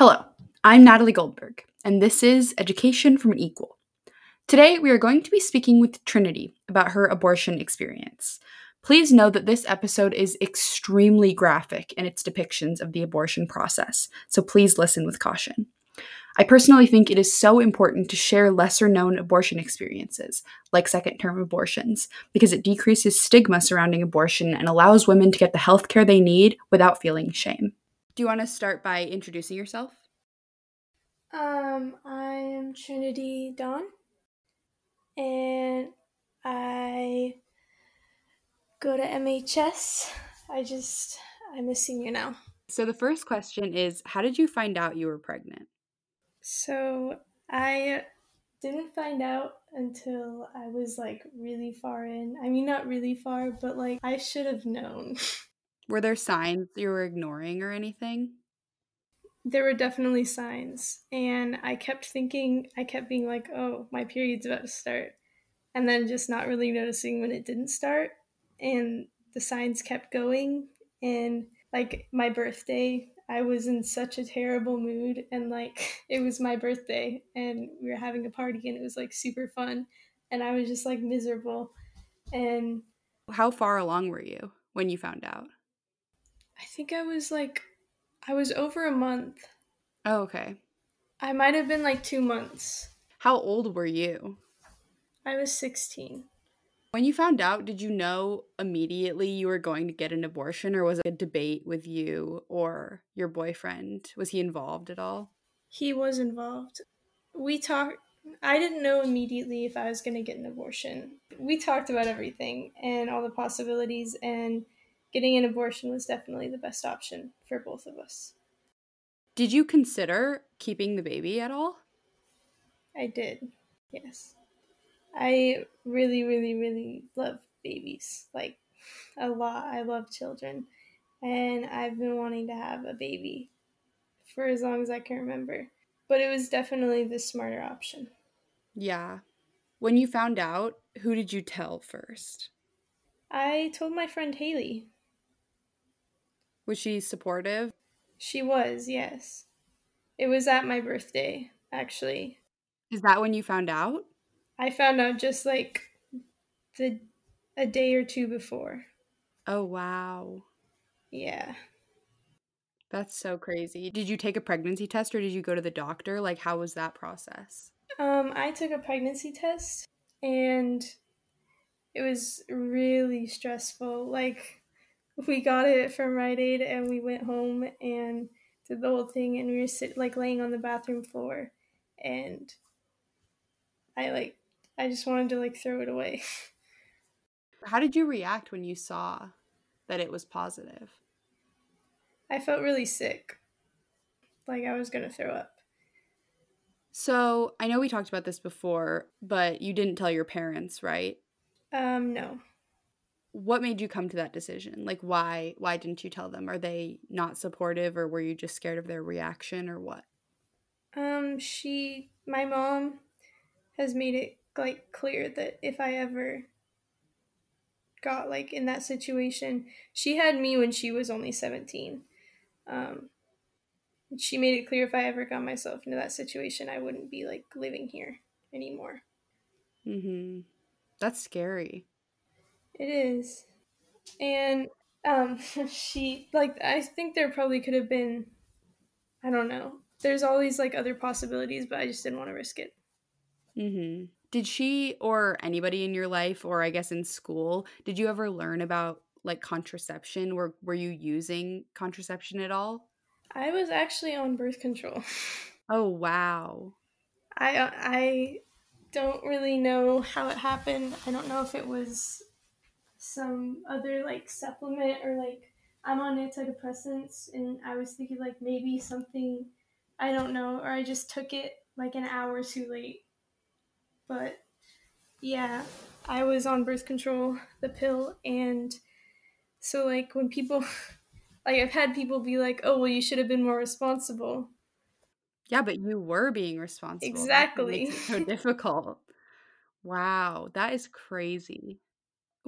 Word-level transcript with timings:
Hello, 0.00 0.24
I'm 0.64 0.82
Natalie 0.82 1.12
Goldberg, 1.12 1.62
and 1.84 2.00
this 2.00 2.22
is 2.22 2.54
Education 2.56 3.18
from 3.18 3.32
an 3.32 3.38
Equal. 3.38 3.76
Today, 4.48 4.78
we 4.78 4.88
are 4.88 4.96
going 4.96 5.22
to 5.22 5.30
be 5.30 5.38
speaking 5.38 5.78
with 5.78 6.02
Trinity 6.06 6.54
about 6.70 6.92
her 6.92 7.04
abortion 7.04 7.60
experience. 7.60 8.40
Please 8.82 9.12
know 9.12 9.28
that 9.28 9.44
this 9.44 9.66
episode 9.68 10.14
is 10.14 10.38
extremely 10.40 11.34
graphic 11.34 11.92
in 11.98 12.06
its 12.06 12.22
depictions 12.22 12.80
of 12.80 12.92
the 12.92 13.02
abortion 13.02 13.46
process, 13.46 14.08
so 14.26 14.40
please 14.40 14.78
listen 14.78 15.04
with 15.04 15.18
caution. 15.18 15.66
I 16.38 16.44
personally 16.44 16.86
think 16.86 17.10
it 17.10 17.18
is 17.18 17.38
so 17.38 17.58
important 17.60 18.08
to 18.08 18.16
share 18.16 18.50
lesser 18.50 18.88
known 18.88 19.18
abortion 19.18 19.58
experiences, 19.58 20.42
like 20.72 20.88
second 20.88 21.18
term 21.18 21.38
abortions, 21.38 22.08
because 22.32 22.54
it 22.54 22.64
decreases 22.64 23.20
stigma 23.20 23.60
surrounding 23.60 24.02
abortion 24.02 24.54
and 24.54 24.66
allows 24.66 25.06
women 25.06 25.30
to 25.30 25.38
get 25.38 25.52
the 25.52 25.58
health 25.58 25.88
care 25.88 26.06
they 26.06 26.20
need 26.20 26.56
without 26.70 27.02
feeling 27.02 27.30
shame. 27.32 27.74
Do 28.20 28.24
you 28.24 28.28
want 28.28 28.42
to 28.42 28.46
start 28.46 28.82
by 28.82 29.06
introducing 29.06 29.56
yourself? 29.56 29.94
Um, 31.32 31.94
I 32.04 32.34
am 32.34 32.74
Trinity 32.74 33.54
Dawn, 33.56 33.84
and 35.16 35.88
I 36.44 37.36
go 38.78 38.98
to 38.98 39.02
MHS. 39.02 40.12
I 40.50 40.62
just, 40.62 41.18
I'm 41.56 41.70
a 41.70 41.74
senior 41.74 42.10
now. 42.10 42.34
So, 42.68 42.84
the 42.84 42.92
first 42.92 43.24
question 43.24 43.72
is 43.72 44.02
How 44.04 44.20
did 44.20 44.36
you 44.36 44.46
find 44.46 44.76
out 44.76 44.98
you 44.98 45.06
were 45.06 45.16
pregnant? 45.16 45.66
So, 46.42 47.16
I 47.50 48.04
didn't 48.60 48.94
find 48.94 49.22
out 49.22 49.52
until 49.72 50.46
I 50.54 50.66
was 50.66 50.98
like 50.98 51.22
really 51.34 51.72
far 51.72 52.04
in. 52.04 52.34
I 52.44 52.50
mean, 52.50 52.66
not 52.66 52.86
really 52.86 53.14
far, 53.14 53.50
but 53.50 53.78
like 53.78 53.98
I 54.02 54.18
should 54.18 54.44
have 54.44 54.66
known. 54.66 55.16
Were 55.90 56.00
there 56.00 56.14
signs 56.14 56.68
you 56.76 56.88
were 56.88 57.02
ignoring 57.02 57.64
or 57.64 57.72
anything? 57.72 58.34
There 59.44 59.64
were 59.64 59.74
definitely 59.74 60.22
signs. 60.22 61.00
And 61.10 61.58
I 61.64 61.74
kept 61.74 62.06
thinking, 62.06 62.68
I 62.78 62.84
kept 62.84 63.08
being 63.08 63.26
like, 63.26 63.48
oh, 63.52 63.88
my 63.90 64.04
period's 64.04 64.46
about 64.46 64.62
to 64.62 64.68
start. 64.68 65.14
And 65.74 65.88
then 65.88 66.06
just 66.06 66.30
not 66.30 66.46
really 66.46 66.70
noticing 66.70 67.20
when 67.20 67.32
it 67.32 67.44
didn't 67.44 67.68
start. 67.68 68.10
And 68.60 69.08
the 69.34 69.40
signs 69.40 69.82
kept 69.82 70.12
going. 70.12 70.68
And 71.02 71.46
like 71.72 72.06
my 72.12 72.30
birthday, 72.30 73.08
I 73.28 73.42
was 73.42 73.66
in 73.66 73.82
such 73.82 74.18
a 74.18 74.24
terrible 74.24 74.78
mood. 74.78 75.24
And 75.32 75.50
like 75.50 76.04
it 76.08 76.20
was 76.20 76.38
my 76.38 76.54
birthday 76.54 77.20
and 77.34 77.68
we 77.82 77.90
were 77.90 77.96
having 77.96 78.26
a 78.26 78.30
party 78.30 78.68
and 78.68 78.76
it 78.76 78.82
was 78.82 78.96
like 78.96 79.12
super 79.12 79.48
fun. 79.48 79.86
And 80.30 80.40
I 80.40 80.52
was 80.52 80.68
just 80.68 80.86
like 80.86 81.00
miserable. 81.00 81.72
And 82.32 82.82
how 83.32 83.50
far 83.50 83.78
along 83.78 84.10
were 84.10 84.22
you 84.22 84.52
when 84.72 84.88
you 84.88 84.96
found 84.96 85.24
out? 85.24 85.48
I 86.60 86.64
think 86.66 86.92
I 86.92 87.02
was 87.02 87.30
like, 87.30 87.62
I 88.28 88.34
was 88.34 88.52
over 88.52 88.86
a 88.86 88.92
month. 88.92 89.38
Oh, 90.04 90.22
okay. 90.22 90.56
I 91.20 91.32
might 91.32 91.54
have 91.54 91.68
been 91.68 91.82
like 91.82 92.02
two 92.02 92.20
months. 92.20 92.88
How 93.18 93.36
old 93.36 93.74
were 93.74 93.86
you? 93.86 94.36
I 95.24 95.36
was 95.36 95.52
16. 95.52 96.24
When 96.92 97.04
you 97.04 97.14
found 97.14 97.40
out, 97.40 97.64
did 97.64 97.80
you 97.80 97.90
know 97.90 98.44
immediately 98.58 99.28
you 99.28 99.46
were 99.46 99.58
going 99.58 99.86
to 99.86 99.92
get 99.92 100.12
an 100.12 100.24
abortion, 100.24 100.74
or 100.74 100.82
was 100.84 100.98
it 100.98 101.06
a 101.06 101.10
debate 101.12 101.62
with 101.64 101.86
you 101.86 102.44
or 102.48 103.02
your 103.14 103.28
boyfriend? 103.28 104.12
Was 104.16 104.30
he 104.30 104.40
involved 104.40 104.90
at 104.90 104.98
all? 104.98 105.30
He 105.68 105.92
was 105.92 106.18
involved. 106.18 106.80
We 107.32 107.60
talked. 107.60 107.98
I 108.42 108.58
didn't 108.58 108.82
know 108.82 109.02
immediately 109.02 109.64
if 109.64 109.76
I 109.76 109.88
was 109.88 110.02
going 110.02 110.16
to 110.16 110.22
get 110.22 110.36
an 110.36 110.46
abortion. 110.46 111.12
We 111.38 111.58
talked 111.58 111.90
about 111.90 112.06
everything 112.06 112.72
and 112.82 113.08
all 113.08 113.22
the 113.22 113.30
possibilities, 113.30 114.16
and 114.22 114.64
getting 115.12 115.36
an 115.36 115.44
abortion 115.44 115.90
was 115.90 116.06
definitely 116.06 116.48
the 116.48 116.58
best 116.58 116.84
option 116.84 117.30
for 117.48 117.58
both 117.58 117.86
of 117.86 117.98
us. 117.98 118.34
Did 119.34 119.52
you 119.52 119.64
consider 119.64 120.42
keeping 120.58 120.96
the 120.96 121.02
baby 121.02 121.40
at 121.40 121.50
all? 121.50 121.76
I 122.96 123.06
did, 123.06 123.48
yes. 123.92 124.34
I 125.14 125.64
really, 125.84 126.24
really, 126.24 126.54
really 126.54 127.04
love 127.16 127.38
babies. 127.62 128.26
Like, 128.34 128.58
a 129.18 129.28
lot. 129.28 129.66
I 129.66 129.82
love 129.82 130.10
children. 130.10 130.66
And 131.22 131.66
I've 131.66 131.98
been 131.98 132.16
wanting 132.16 132.46
to 132.48 132.54
have 132.54 132.84
a 132.84 132.94
baby 132.94 133.50
for 134.34 134.46
as 134.46 134.62
long 134.62 134.82
as 134.82 134.90
I 134.90 135.00
can 135.00 135.18
remember. 135.18 135.68
But 136.08 136.20
it 136.20 136.28
was 136.28 136.48
definitely 136.48 137.04
the 137.04 137.18
smarter 137.18 137.62
option. 137.62 138.08
Yeah. 138.74 139.18
When 139.78 139.96
you 139.96 140.06
found 140.06 140.38
out, 140.38 140.78
who 141.02 141.14
did 141.14 141.32
you 141.32 141.42
tell 141.42 141.80
first? 141.80 142.50
I 143.30 143.70
told 143.74 143.94
my 143.94 144.06
friend 144.06 144.34
Haley. 144.34 144.86
Was 146.70 146.78
she 146.78 147.00
supportive? 147.00 147.72
She 148.16 148.42
was, 148.42 148.88
yes. 148.88 149.46
It 150.18 150.28
was 150.28 150.46
at 150.46 150.64
my 150.64 150.80
birthday, 150.80 151.50
actually. 151.72 152.38
Is 152.92 153.02
that 153.02 153.20
when 153.20 153.34
you 153.34 153.42
found 153.42 153.68
out? 153.68 154.04
I 154.56 154.70
found 154.70 155.00
out 155.00 155.18
just 155.18 155.44
like 155.44 155.82
the 156.78 157.00
a 157.56 157.66
day 157.66 157.92
or 157.94 158.04
two 158.04 158.28
before. 158.28 158.84
Oh 159.48 159.64
wow. 159.64 160.44
Yeah. 161.10 161.56
That's 162.92 163.18
so 163.18 163.36
crazy. 163.36 163.90
Did 163.90 164.08
you 164.08 164.16
take 164.16 164.36
a 164.36 164.40
pregnancy 164.40 164.86
test 164.86 165.12
or 165.12 165.20
did 165.20 165.32
you 165.32 165.42
go 165.42 165.56
to 165.56 165.60
the 165.60 165.72
doctor? 165.72 166.20
Like 166.20 166.38
how 166.38 166.58
was 166.58 166.74
that 166.74 166.94
process? 166.94 167.72
Um 167.98 168.32
I 168.36 168.52
took 168.52 168.70
a 168.70 168.78
pregnancy 168.78 169.32
test 169.32 169.86
and 170.22 170.84
it 171.96 172.02
was 172.02 172.44
really 172.48 173.26
stressful. 173.26 174.08
Like 174.08 174.59
we 175.26 175.40
got 175.40 175.66
it 175.66 175.92
from 175.92 176.14
Rite 176.14 176.38
Aid 176.38 176.60
and 176.60 176.88
we 176.88 177.00
went 177.00 177.24
home 177.24 177.68
and 177.80 178.28
did 178.68 178.80
the 178.80 178.88
whole 178.88 179.06
thing 179.06 179.38
and 179.38 179.48
we 179.48 179.60
were 179.60 179.66
sit 179.66 179.98
like 179.98 180.16
laying 180.16 180.40
on 180.40 180.50
the 180.50 180.58
bathroom 180.58 181.02
floor 181.02 181.50
and 182.02 182.52
I 183.96 184.10
like 184.10 184.36
I 184.78 184.88
just 184.88 185.06
wanted 185.06 185.28
to 185.30 185.38
like 185.38 185.56
throw 185.56 185.80
it 185.80 185.88
away. 185.88 186.22
How 187.64 187.78
did 187.78 187.94
you 187.94 188.06
react 188.06 188.52
when 188.52 188.64
you 188.64 188.74
saw 188.74 189.28
that 189.88 190.00
it 190.00 190.10
was 190.10 190.24
positive? 190.24 190.90
I 192.30 192.38
felt 192.38 192.62
really 192.62 192.86
sick. 192.86 193.36
Like 194.48 194.64
I 194.64 194.72
was 194.72 194.88
going 194.88 195.04
to 195.04 195.14
throw 195.14 195.30
up. 195.30 195.52
So, 196.92 197.54
I 197.60 197.68
know 197.68 197.78
we 197.78 197.88
talked 197.88 198.08
about 198.08 198.24
this 198.24 198.40
before, 198.40 199.06
but 199.22 199.62
you 199.62 199.72
didn't 199.72 199.96
tell 199.96 200.10
your 200.10 200.24
parents, 200.24 200.82
right? 200.82 201.18
Um 201.72 202.12
no 202.12 202.40
what 203.32 203.62
made 203.62 203.80
you 203.80 203.88
come 203.88 204.08
to 204.08 204.16
that 204.16 204.32
decision? 204.32 204.84
Like 204.84 205.00
why 205.00 205.54
why 205.58 205.76
didn't 205.76 206.04
you 206.04 206.10
tell 206.10 206.28
them? 206.28 206.48
Are 206.48 206.58
they 206.58 206.98
not 207.08 207.38
supportive 207.38 207.96
or 207.96 208.08
were 208.08 208.20
you 208.20 208.34
just 208.34 208.56
scared 208.56 208.78
of 208.78 208.86
their 208.86 209.02
reaction 209.02 209.68
or 209.68 209.78
what? 209.78 210.04
Um 210.96 211.38
she 211.38 212.10
my 212.26 212.44
mom 212.44 213.00
has 213.78 213.94
made 213.94 214.14
it 214.14 214.38
like 214.56 214.92
clear 214.92 215.28
that 215.28 215.58
if 215.62 215.80
i 215.80 215.94
ever 215.94 216.44
got 218.02 218.28
like 218.28 218.52
in 218.52 218.66
that 218.66 218.82
situation 218.82 219.66
she 219.92 220.16
had 220.16 220.38
me 220.38 220.56
when 220.56 220.72
she 220.72 220.90
was 220.90 221.10
only 221.10 221.32
17 221.32 222.02
um 222.66 223.10
she 224.18 224.36
made 224.38 224.58
it 224.58 224.68
clear 224.68 224.84
if 224.86 224.94
i 224.94 225.04
ever 225.04 225.24
got 225.24 225.42
myself 225.42 225.80
into 225.86 225.96
that 225.96 226.12
situation 226.12 226.68
i 226.68 226.78
wouldn't 226.78 227.10
be 227.10 227.26
like 227.26 227.44
living 227.54 227.88
here 227.88 228.20
anymore. 228.52 229.02
Mhm 229.86 230.44
that's 230.98 231.20
scary 231.22 231.86
it 232.80 232.86
is. 232.88 233.44
And 234.20 234.68
um 235.06 235.38
she 235.68 236.28
like 236.32 236.56
I 236.64 236.80
think 236.82 237.14
there 237.14 237.30
probably 237.30 237.60
could 237.60 237.74
have 237.74 237.88
been 237.88 238.26
I 239.22 239.30
don't 239.30 239.48
know. 239.48 239.74
There's 240.00 240.22
all 240.22 240.40
these 240.40 240.58
like 240.58 240.74
other 240.74 240.94
possibilities, 240.94 241.66
but 241.68 241.78
I 241.78 241.86
just 241.86 242.02
didn't 242.02 242.18
want 242.18 242.30
to 242.30 242.34
risk 242.34 242.58
it. 242.58 242.74
Mhm. 243.56 244.08
Did 244.30 244.46
she 244.46 244.96
or 245.00 245.36
anybody 245.42 245.84
in 245.84 245.92
your 245.94 246.08
life 246.08 246.44
or 246.44 246.62
I 246.62 246.70
guess 246.70 246.92
in 246.92 247.04
school, 247.04 247.66
did 247.84 247.98
you 247.98 248.08
ever 248.08 248.30
learn 248.30 248.62
about 248.62 249.02
like 249.24 249.42
contraception? 249.42 250.34
Were 250.34 250.54
were 250.62 250.74
you 250.74 250.88
using 250.90 251.64
contraception 251.74 252.40
at 252.40 252.50
all? 252.50 252.88
I 253.32 253.50
was 253.50 253.70
actually 253.70 254.14
on 254.16 254.36
birth 254.36 254.60
control. 254.60 255.02
Oh, 255.72 255.88
wow. 255.88 256.74
I 257.38 257.70
I 257.76 258.38
don't 258.90 259.22
really 259.24 259.56
know 259.56 260.00
how 260.00 260.28
it 260.30 260.36
happened. 260.36 260.96
I 261.06 261.12
don't 261.12 261.28
know 261.28 261.42
if 261.42 261.54
it 261.54 261.64
was 261.64 262.24
some 263.00 263.64
other 263.68 264.04
like 264.04 264.30
supplement 264.30 265.04
or 265.04 265.16
like 265.16 265.42
I'm 265.84 266.00
on 266.00 266.18
antidepressants 266.18 267.32
and 267.34 267.60
I 267.66 267.76
was 267.76 267.94
thinking 267.94 268.18
like 268.20 268.42
maybe 268.42 268.78
something 268.78 269.46
I 269.98 270.12
don't 270.12 270.34
know 270.34 270.60
or 270.60 270.70
I 270.70 270.84
just 270.84 271.10
took 271.10 271.32
it 271.32 271.54
like 271.76 271.96
an 271.96 272.04
hour 272.04 272.44
too 272.44 272.70
late. 272.70 273.06
But 274.08 274.44
yeah, 275.20 275.64
I 276.08 276.24
was 276.24 276.46
on 276.46 276.64
birth 276.64 276.86
control, 276.86 277.38
the 277.60 277.68
pill 277.70 278.18
and 278.24 278.74
so 279.60 279.86
like 279.86 280.14
when 280.14 280.28
people 280.30 280.60
like 281.46 281.56
I've 281.60 281.72
had 281.72 281.94
people 281.94 282.20
be 282.20 282.38
like, 282.38 282.60
"Oh, 282.64 282.78
well 282.78 282.88
you 282.88 283.02
should 283.02 283.18
have 283.18 283.28
been 283.28 283.44
more 283.44 283.56
responsible." 283.56 284.50
Yeah, 285.48 285.62
but 285.62 285.78
you 285.78 286.00
were 286.00 286.30
being 286.30 286.58
responsible. 286.58 287.20
Exactly. 287.22 287.90
so 287.90 288.20
difficult. 288.24 288.98
Wow, 289.82 290.48
that 290.54 290.74
is 290.74 290.88
crazy. 290.88 291.80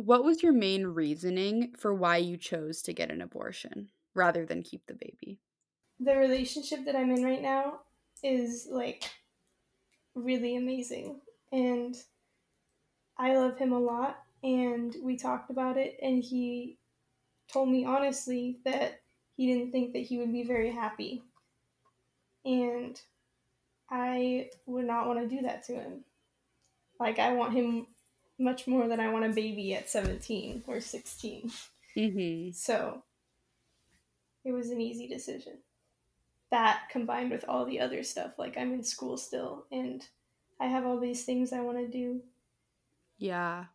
What 0.05 0.25
was 0.25 0.43
your 0.43 0.53
main 0.53 0.87
reasoning 0.87 1.75
for 1.79 1.95
why 1.95 2.19
you 2.19 2.37
chose 2.37 2.83
to 2.83 2.93
get 2.93 3.11
an 3.11 3.23
abortion 3.23 3.91
rather 4.15 4.45
than 4.45 4.63
keep 4.63 4.87
the 4.87 4.95
baby? 4.95 5.41
the 6.03 6.17
relationship 6.17 6.85
that 6.85 6.97
I'm 6.97 7.11
in 7.11 7.23
right 7.23 7.43
now 7.43 7.81
is 8.23 8.69
like 8.71 9.11
really 10.15 10.57
amazing. 10.57 11.21
And 11.53 11.97
I 13.17 13.37
love 13.37 13.57
him 13.57 13.73
a 13.73 13.79
lot. 13.79 14.19
And 14.43 14.97
we 15.03 15.17
talked 15.17 15.51
about 15.51 15.77
it, 15.77 15.97
and 16.03 16.23
he 16.23 16.79
told 17.47 17.69
me 17.69 17.85
honestly 17.85 18.59
that 18.65 19.01
he 19.37 19.47
didn't 19.47 19.71
think 19.71 19.93
that 19.93 20.01
he 20.01 20.19
would 20.19 20.33
be 20.33 20.43
very 20.43 20.73
happy. 20.73 21.23
And 22.45 23.01
I 23.89 24.51
would 24.67 24.87
not 24.87 25.07
want 25.07 25.21
to 25.21 25.29
do 25.29 25.43
that 25.43 25.65
to 25.67 25.75
him. 25.75 26.05
Like, 26.99 27.21
I 27.21 27.35
want 27.35 27.53
him 27.53 27.87
much 28.43 28.67
more 28.67 28.89
than 28.89 29.01
I 29.01 29.11
want 29.11 29.25
a 29.25 29.29
baby 29.29 29.75
at 29.75 29.89
17 29.89 30.65
or 30.67 30.81
16. 30.81 31.51
Mm-hmm. 31.97 32.53
So 32.53 33.03
it 34.45 34.53
was 34.53 34.71
an 34.71 34.81
easy 34.81 35.07
decision. 35.07 35.59
That 36.51 36.83
combined 36.91 37.31
with 37.31 37.45
all 37.49 37.65
the 37.65 37.81
other 37.81 38.03
stuff, 38.03 38.39
like 38.39 38.59
I'm 38.59 38.75
in 38.75 38.83
school 38.83 39.17
still 39.17 39.67
and 39.71 40.07
I 40.61 40.67
have 40.67 40.85
all 40.85 40.99
these 40.99 41.25
things 41.25 41.53
I 41.53 41.61
want 41.61 41.79
to 41.79 41.89
do. 41.89 42.21
Yeah. 43.19 43.67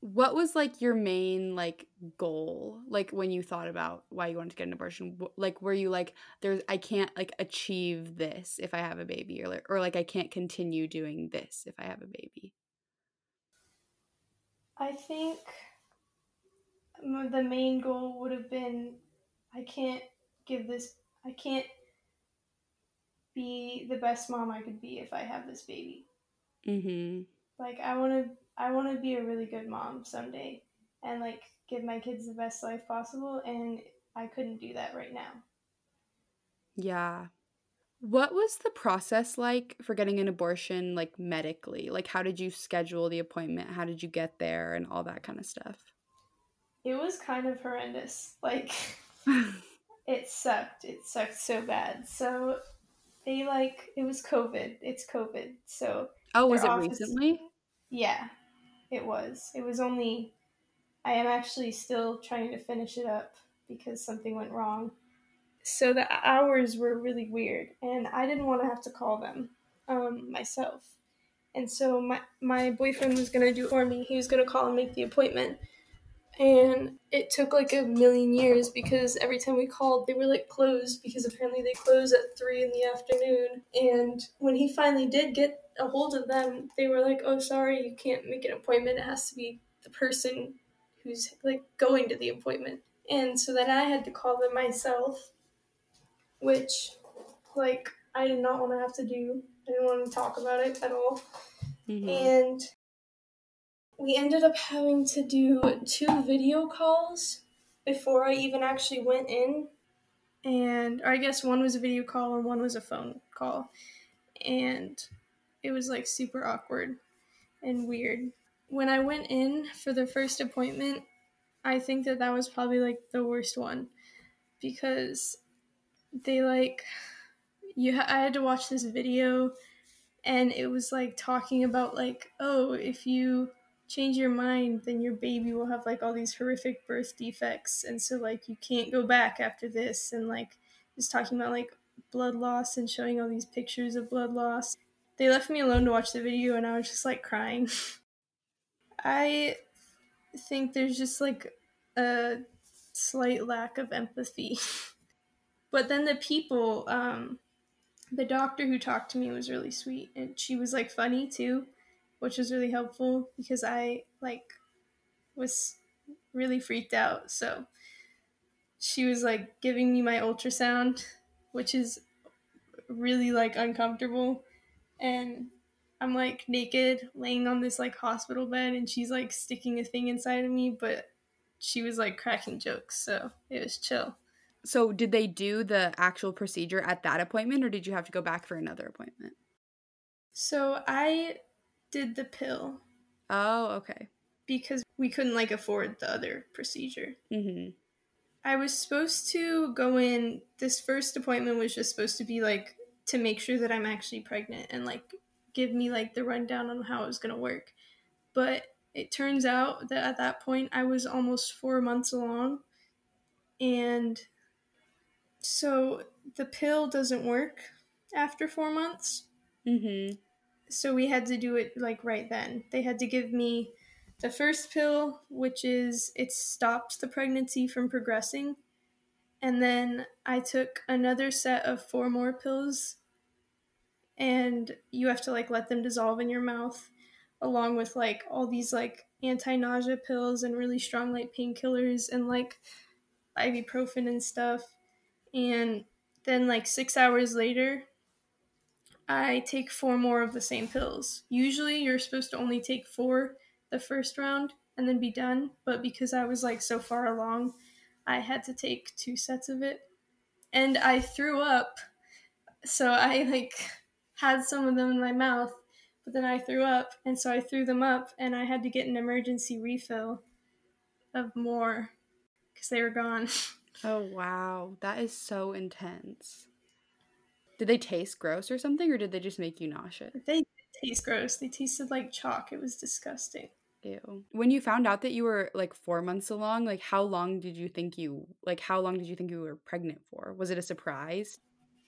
What 0.00 0.34
was 0.34 0.54
like 0.54 0.82
your 0.82 0.94
main 0.94 1.56
like 1.56 1.86
goal 2.18 2.78
like 2.88 3.10
when 3.10 3.30
you 3.30 3.42
thought 3.42 3.68
about 3.68 4.04
why 4.10 4.26
you 4.26 4.36
wanted 4.36 4.50
to 4.50 4.56
get 4.56 4.66
an 4.66 4.74
abortion? 4.74 5.18
Like 5.36 5.62
were 5.62 5.72
you 5.72 5.88
like 5.88 6.14
there's 6.42 6.62
I 6.68 6.76
can't 6.76 7.10
like 7.16 7.32
achieve 7.38 8.18
this 8.18 8.60
if 8.62 8.74
I 8.74 8.78
have 8.78 8.98
a 8.98 9.06
baby 9.06 9.42
or 9.42 9.48
like, 9.48 9.66
or 9.70 9.80
like 9.80 9.96
I 9.96 10.02
can't 10.02 10.30
continue 10.30 10.86
doing 10.86 11.30
this 11.32 11.64
if 11.66 11.74
I 11.78 11.84
have 11.84 12.02
a 12.02 12.06
baby? 12.06 12.52
I 14.78 14.92
think 14.92 15.38
the 17.02 17.42
main 17.42 17.80
goal 17.80 18.20
would 18.20 18.32
have 18.32 18.50
been 18.50 18.94
I 19.54 19.62
can't 19.62 20.02
give 20.46 20.66
this, 20.66 20.94
I 21.24 21.30
can't 21.32 21.66
be 23.34 23.86
the 23.88 23.96
best 23.96 24.30
mom 24.30 24.50
I 24.50 24.62
could 24.62 24.80
be 24.80 24.98
if 24.98 25.12
I 25.12 25.20
have 25.20 25.46
this 25.46 25.62
baby. 25.62 26.06
Mm-hmm. 26.66 27.22
Like 27.62 27.78
I 27.82 27.96
want 27.96 28.12
to, 28.12 28.30
I 28.58 28.72
want 28.72 28.92
to 28.92 29.00
be 29.00 29.14
a 29.14 29.24
really 29.24 29.46
good 29.46 29.68
mom 29.68 30.04
someday, 30.04 30.62
and 31.02 31.20
like 31.20 31.42
give 31.68 31.84
my 31.84 32.00
kids 32.00 32.26
the 32.26 32.34
best 32.34 32.62
life 32.62 32.86
possible, 32.88 33.42
and 33.46 33.80
I 34.16 34.26
couldn't 34.26 34.60
do 34.60 34.74
that 34.74 34.94
right 34.94 35.12
now. 35.12 35.30
Yeah. 36.76 37.26
What 38.04 38.34
was 38.34 38.58
the 38.62 38.68
process 38.68 39.38
like 39.38 39.76
for 39.82 39.94
getting 39.94 40.20
an 40.20 40.28
abortion, 40.28 40.94
like 40.94 41.18
medically? 41.18 41.88
Like, 41.88 42.06
how 42.06 42.22
did 42.22 42.38
you 42.38 42.50
schedule 42.50 43.08
the 43.08 43.18
appointment? 43.18 43.70
How 43.70 43.86
did 43.86 44.02
you 44.02 44.10
get 44.10 44.38
there, 44.38 44.74
and 44.74 44.86
all 44.90 45.04
that 45.04 45.22
kind 45.22 45.38
of 45.38 45.46
stuff? 45.46 45.78
It 46.84 46.96
was 46.96 47.18
kind 47.18 47.46
of 47.46 47.60
horrendous. 47.62 48.34
Like, 48.42 48.72
it 50.06 50.28
sucked. 50.28 50.84
It 50.84 50.98
sucked 51.06 51.34
so 51.34 51.62
bad. 51.62 52.06
So 52.06 52.58
they 53.24 53.46
like 53.46 53.88
it 53.96 54.04
was 54.04 54.22
COVID. 54.22 54.76
It's 54.82 55.06
COVID. 55.10 55.54
So 55.64 56.08
Oh, 56.34 56.46
was 56.46 56.62
it 56.62 56.68
office, 56.68 57.00
recently? 57.00 57.40
Yeah. 57.88 58.28
It 58.90 59.06
was. 59.06 59.50
It 59.54 59.64
was 59.64 59.80
only 59.80 60.34
I 61.06 61.12
am 61.12 61.26
actually 61.26 61.72
still 61.72 62.18
trying 62.18 62.50
to 62.50 62.58
finish 62.58 62.98
it 62.98 63.06
up 63.06 63.32
because 63.66 64.04
something 64.04 64.36
went 64.36 64.52
wrong. 64.52 64.90
So 65.64 65.94
the 65.94 66.06
hours 66.10 66.76
were 66.76 66.98
really 66.98 67.30
weird 67.30 67.70
and 67.80 68.06
I 68.08 68.26
didn't 68.26 68.44
want 68.44 68.60
to 68.60 68.68
have 68.68 68.82
to 68.82 68.90
call 68.90 69.16
them 69.16 69.48
um, 69.88 70.30
myself. 70.30 70.82
And 71.54 71.70
so 71.70 72.00
my 72.00 72.20
my 72.42 72.70
boyfriend 72.70 73.16
was 73.16 73.30
gonna 73.30 73.52
do 73.52 73.66
it 73.66 73.70
for 73.70 73.86
me. 73.86 74.04
He 74.04 74.16
was 74.16 74.28
gonna 74.28 74.44
call 74.44 74.66
and 74.66 74.76
make 74.76 74.92
the 74.92 75.04
appointment. 75.04 75.58
And 76.38 76.98
it 77.12 77.30
took 77.30 77.54
like 77.54 77.72
a 77.72 77.82
million 77.82 78.34
years 78.34 78.68
because 78.68 79.16
every 79.18 79.38
time 79.38 79.56
we 79.56 79.66
called 79.66 80.06
they 80.06 80.12
were 80.12 80.26
like 80.26 80.48
closed 80.48 81.02
because 81.02 81.24
apparently 81.24 81.62
they 81.62 81.72
close 81.72 82.12
at 82.12 82.36
three 82.38 82.62
in 82.62 82.70
the 82.70 82.84
afternoon. 82.84 83.62
And 83.74 84.20
when 84.38 84.56
he 84.56 84.74
finally 84.74 85.06
did 85.06 85.34
get 85.34 85.60
a 85.78 85.88
hold 85.88 86.14
of 86.14 86.28
them 86.28 86.68
they 86.76 86.88
were 86.88 87.00
like 87.00 87.22
oh 87.24 87.38
sorry 87.38 87.82
you 87.88 87.96
can't 87.96 88.28
make 88.28 88.44
an 88.44 88.52
appointment. 88.52 88.98
It 88.98 89.04
has 89.04 89.30
to 89.30 89.34
be 89.34 89.60
the 89.82 89.90
person 89.90 90.54
who's 91.02 91.32
like 91.42 91.62
going 91.78 92.10
to 92.10 92.16
the 92.16 92.28
appointment. 92.28 92.80
And 93.08 93.40
so 93.40 93.54
then 93.54 93.70
i 93.70 93.84
had 93.84 94.04
to 94.04 94.10
call 94.10 94.38
them 94.38 94.52
myself 94.52 95.30
which 96.44 96.90
like 97.56 97.90
i 98.14 98.26
did 98.26 98.38
not 98.38 98.60
want 98.60 98.72
to 98.72 98.78
have 98.78 98.94
to 98.94 99.04
do 99.04 99.42
i 99.66 99.70
didn't 99.70 99.84
want 99.84 100.04
to 100.04 100.10
talk 100.10 100.36
about 100.38 100.60
it 100.60 100.82
at 100.82 100.92
all 100.92 101.20
mm-hmm. 101.88 102.08
and 102.08 102.60
we 103.98 104.16
ended 104.16 104.42
up 104.42 104.56
having 104.56 105.06
to 105.06 105.22
do 105.22 105.80
two 105.86 106.22
video 106.24 106.66
calls 106.66 107.40
before 107.84 108.24
I 108.24 108.34
even 108.34 108.62
actually 108.62 109.02
went 109.02 109.28
in. 109.28 109.68
And 110.44 111.02
I 111.02 111.16
guess 111.16 111.44
one 111.44 111.62
was 111.62 111.74
a 111.74 111.80
video 111.80 112.02
call 112.02 112.36
and 112.36 112.44
one 112.44 112.60
was 112.60 112.76
a 112.76 112.80
phone 112.80 113.20
call. 113.34 113.70
And 114.44 115.02
it 115.62 115.70
was 115.70 115.88
like 115.88 116.06
super 116.06 116.46
awkward 116.46 116.96
and 117.62 117.88
weird. 117.88 118.30
When 118.68 118.88
I 118.88 119.00
went 119.00 119.28
in 119.30 119.66
for 119.82 119.92
the 119.92 120.06
first 120.06 120.40
appointment, 120.40 121.02
I 121.64 121.78
think 121.78 122.04
that 122.04 122.18
that 122.18 122.32
was 122.32 122.48
probably 122.48 122.80
like 122.80 122.98
the 123.12 123.24
worst 123.24 123.56
one 123.56 123.88
because 124.60 125.38
they 126.22 126.42
like 126.42 126.84
you 127.74 127.96
ha- 127.96 128.06
I 128.08 128.20
had 128.20 128.34
to 128.34 128.42
watch 128.42 128.68
this 128.68 128.84
video 128.84 129.52
and 130.24 130.52
it 130.52 130.68
was 130.68 130.92
like 130.92 131.16
talking 131.16 131.64
about 131.64 131.94
like 131.94 132.32
oh 132.40 132.72
if 132.74 133.06
you 133.06 133.50
change 133.88 134.16
your 134.16 134.30
mind, 134.30 134.82
then 134.84 135.00
your 135.00 135.14
baby 135.14 135.52
will 135.52 135.66
have 135.66 135.86
like 135.86 136.02
all 136.02 136.12
these 136.12 136.34
horrific 136.34 136.86
birth 136.86 137.16
defects. 137.16 137.84
And 137.84 138.00
so, 138.00 138.16
like, 138.16 138.48
you 138.48 138.56
can't 138.56 138.90
go 138.90 139.06
back 139.06 139.40
after 139.40 139.68
this. 139.68 140.12
And 140.12 140.26
like, 140.26 140.58
just 140.96 141.12
talking 141.12 141.38
about 141.38 141.52
like 141.52 141.70
blood 142.10 142.34
loss 142.34 142.76
and 142.76 142.88
showing 142.88 143.20
all 143.20 143.28
these 143.28 143.44
pictures 143.44 143.94
of 143.96 144.10
blood 144.10 144.32
loss. 144.32 144.76
They 145.18 145.28
left 145.28 145.50
me 145.50 145.60
alone 145.60 145.84
to 145.84 145.90
watch 145.92 146.12
the 146.12 146.22
video, 146.22 146.56
and 146.56 146.66
I 146.66 146.76
was 146.78 146.88
just 146.88 147.04
like 147.04 147.22
crying. 147.22 147.68
I 149.04 149.56
think 150.36 150.72
there's 150.72 150.98
just 150.98 151.20
like 151.20 151.52
a 151.96 152.42
slight 152.92 153.46
lack 153.46 153.78
of 153.78 153.92
empathy. 153.92 154.58
but 155.74 155.88
then 155.88 156.06
the 156.06 156.14
people, 156.14 156.84
um, 156.88 157.38
the 158.10 158.24
doctor 158.24 158.66
who 158.66 158.78
talked 158.78 159.10
to 159.10 159.18
me 159.18 159.30
was 159.30 159.50
really 159.50 159.70
sweet, 159.70 160.12
and 160.16 160.38
she 160.38 160.56
was 160.56 160.72
like 160.72 160.90
funny 160.90 161.28
too 161.28 161.66
which 162.24 162.38
was 162.38 162.50
really 162.50 162.70
helpful 162.70 163.28
because 163.36 163.62
I 163.62 164.04
like 164.22 164.54
was 165.36 165.76
really 166.32 166.58
freaked 166.58 166.94
out. 166.94 167.30
So 167.30 167.66
she 168.78 169.04
was 169.04 169.22
like 169.22 169.60
giving 169.60 169.92
me 169.92 170.00
my 170.00 170.20
ultrasound, 170.20 171.04
which 171.52 171.74
is 171.74 172.00
really 172.88 173.30
like 173.30 173.56
uncomfortable. 173.56 174.42
And 174.98 175.48
I'm 176.00 176.14
like 176.14 176.46
naked 176.48 177.10
laying 177.14 177.46
on 177.46 177.60
this 177.60 177.78
like 177.78 177.94
hospital 177.94 178.46
bed 178.46 178.72
and 178.72 178.88
she's 178.88 179.10
like 179.10 179.30
sticking 179.30 179.78
a 179.80 179.84
thing 179.84 180.08
inside 180.08 180.46
of 180.46 180.50
me, 180.50 180.70
but 180.70 181.10
she 181.58 181.82
was 181.82 181.98
like 181.98 182.16
cracking 182.16 182.58
jokes, 182.58 183.04
so 183.04 183.30
it 183.50 183.62
was 183.62 183.76
chill. 183.76 184.16
So 184.64 184.92
did 184.92 185.12
they 185.12 185.26
do 185.26 185.62
the 185.62 185.92
actual 185.98 186.32
procedure 186.32 186.80
at 186.80 187.02
that 187.02 187.20
appointment 187.20 187.64
or 187.64 187.68
did 187.68 187.86
you 187.86 187.92
have 187.92 188.04
to 188.04 188.12
go 188.12 188.22
back 188.22 188.46
for 188.46 188.56
another 188.56 188.86
appointment? 188.86 189.34
So 190.32 190.80
I 190.86 191.36
did 191.90 192.16
the 192.16 192.24
pill. 192.24 192.80
Oh, 193.30 193.72
okay. 193.76 194.08
Because 194.46 194.82
we 194.98 195.08
couldn't 195.08 195.34
like 195.34 195.50
afford 195.50 195.96
the 196.00 196.10
other 196.10 196.46
procedure. 196.54 197.16
Mm-hmm. 197.32 197.70
I 198.44 198.56
was 198.56 198.76
supposed 198.76 199.30
to 199.32 199.72
go 199.74 199.96
in. 199.98 200.42
This 200.58 200.80
first 200.80 201.16
appointment 201.16 201.58
was 201.58 201.74
just 201.74 201.94
supposed 201.94 202.18
to 202.18 202.24
be 202.24 202.40
like 202.40 202.76
to 203.06 203.18
make 203.18 203.40
sure 203.40 203.58
that 203.58 203.72
I'm 203.72 203.86
actually 203.86 204.20
pregnant 204.20 204.66
and 204.70 204.84
like 204.84 205.02
give 205.54 205.72
me 205.72 205.90
like 205.90 206.14
the 206.14 206.24
rundown 206.24 206.68
on 206.68 206.82
how 206.82 207.04
it 207.04 207.06
was 207.06 207.18
gonna 207.18 207.36
work. 207.36 207.72
But 208.34 208.64
it 208.94 209.12
turns 209.12 209.44
out 209.44 209.88
that 209.88 210.04
at 210.04 210.18
that 210.18 210.42
point 210.42 210.70
I 210.72 210.84
was 210.84 211.06
almost 211.06 211.54
four 211.54 211.80
months 211.80 212.12
along, 212.12 212.60
and 213.60 214.20
so 215.44 216.04
the 216.36 216.44
pill 216.44 216.88
doesn't 216.88 217.24
work 217.24 217.60
after 218.14 218.48
four 218.48 218.70
months. 218.70 219.24
Mm-hmm 219.66 220.14
so 220.68 220.94
we 220.94 221.06
had 221.08 221.26
to 221.26 221.36
do 221.36 221.56
it 221.56 221.72
like 221.76 222.02
right 222.04 222.28
then. 222.28 222.64
They 222.70 222.82
had 222.82 222.98
to 223.00 223.06
give 223.06 223.32
me 223.32 223.72
the 224.20 224.30
first 224.30 224.72
pill, 224.72 225.22
which 225.28 225.64
is 225.64 226.12
it 226.16 226.32
stops 226.32 226.96
the 226.96 227.08
pregnancy 227.08 227.68
from 227.68 227.88
progressing. 227.88 228.56
And 229.42 229.62
then 229.62 230.06
I 230.24 230.40
took 230.40 230.82
another 230.88 231.30
set 231.30 231.64
of 231.64 231.84
four 231.84 232.08
more 232.08 232.32
pills, 232.32 232.96
and 234.16 234.76
you 234.90 235.08
have 235.08 235.20
to 235.22 235.32
like 235.32 235.50
let 235.50 235.68
them 235.68 235.82
dissolve 235.82 236.20
in 236.20 236.30
your 236.30 236.40
mouth, 236.40 236.90
along 237.42 237.76
with 237.76 237.96
like 237.96 238.24
all 238.30 238.46
these 238.46 238.72
like 238.72 239.06
anti 239.22 239.56
nausea 239.56 239.96
pills 239.96 240.42
and 240.42 240.56
really 240.56 240.78
strong 240.78 241.12
like 241.12 241.34
painkillers 241.38 242.08
and 242.10 242.28
like 242.28 242.60
ibuprofen 243.38 244.08
and 244.08 244.22
stuff. 244.22 244.73
And 245.34 245.84
then 246.24 246.46
like 246.48 246.66
six 246.66 246.96
hours 246.96 247.34
later, 247.34 247.88
I 249.08 249.40
take 249.40 249.70
four 249.70 249.96
more 249.98 250.22
of 250.22 250.32
the 250.32 250.40
same 250.40 250.68
pills. 250.68 251.24
Usually 251.28 251.78
you're 251.82 251.98
supposed 251.98 252.30
to 252.30 252.38
only 252.38 252.60
take 252.60 252.86
four 252.86 253.36
the 253.70 253.78
first 253.78 254.18
round 254.18 254.54
and 254.76 254.88
then 254.88 254.98
be 254.98 255.10
done, 255.10 255.52
but 255.64 255.82
because 255.82 256.12
I 256.12 256.24
was 256.24 256.42
like 256.42 256.60
so 256.62 256.78
far 256.78 257.06
along, 257.06 257.54
I 258.06 258.20
had 258.20 258.44
to 258.44 258.54
take 258.54 258.94
two 258.96 259.16
sets 259.16 259.48
of 259.48 259.62
it. 259.62 259.80
and 260.52 260.78
I 260.78 261.00
threw 261.00 261.40
up. 261.40 261.78
So 262.64 262.90
I 262.92 263.24
like 263.24 263.54
had 264.16 264.44
some 264.44 264.66
of 264.68 264.76
them 264.76 264.90
in 264.92 265.00
my 265.00 265.12
mouth, 265.12 265.52
but 266.04 266.14
then 266.14 266.24
I 266.24 266.38
threw 266.38 266.62
up, 266.64 266.92
and 267.04 267.18
so 267.18 267.32
I 267.32 267.40
threw 267.40 267.64
them 267.64 267.82
up, 267.82 268.12
and 268.18 268.36
I 268.36 268.44
had 268.44 268.62
to 268.64 268.70
get 268.70 268.86
an 268.88 268.96
emergency 268.96 269.60
refill 269.60 270.22
of 271.14 271.34
more 271.36 271.90
because 272.54 272.68
they 272.70 272.82
were 272.82 272.90
gone. 272.90 273.28
Oh 273.82 274.02
wow, 274.12 274.76
that 274.80 274.98
is 274.98 275.16
so 275.16 275.52
intense. 275.52 276.46
Did 277.58 277.68
they 277.68 277.78
taste 277.78 278.18
gross 278.18 278.50
or 278.50 278.58
something, 278.58 278.90
or 278.90 278.98
did 278.98 279.12
they 279.12 279.20
just 279.20 279.38
make 279.38 279.60
you 279.60 279.68
nauseous? 279.68 280.22
They 280.26 280.42
taste 280.82 281.04
gross. 281.04 281.36
They 281.36 281.48
tasted 281.48 281.90
like 281.90 282.12
chalk. 282.12 282.52
It 282.52 282.60
was 282.60 282.76
disgusting. 282.76 283.48
Ew. 283.82 284.24
When 284.32 284.50
you 284.50 284.60
found 284.60 284.86
out 284.86 285.02
that 285.02 285.12
you 285.12 285.24
were 285.24 285.50
like 285.54 285.74
four 285.74 286.00
months 286.02 286.30
along, 286.30 286.64
like 286.64 286.80
how 286.80 287.02
long 287.02 287.40
did 287.40 287.56
you 287.56 287.68
think 287.68 287.98
you 287.98 288.26
like 288.44 288.60
how 288.60 288.80
long 288.80 288.96
did 288.96 289.06
you 289.06 289.14
think 289.14 289.30
you 289.30 289.40
were 289.40 289.56
pregnant 289.56 290.00
for? 290.10 290.32
Was 290.32 290.50
it 290.50 290.58
a 290.58 290.62
surprise? 290.62 291.38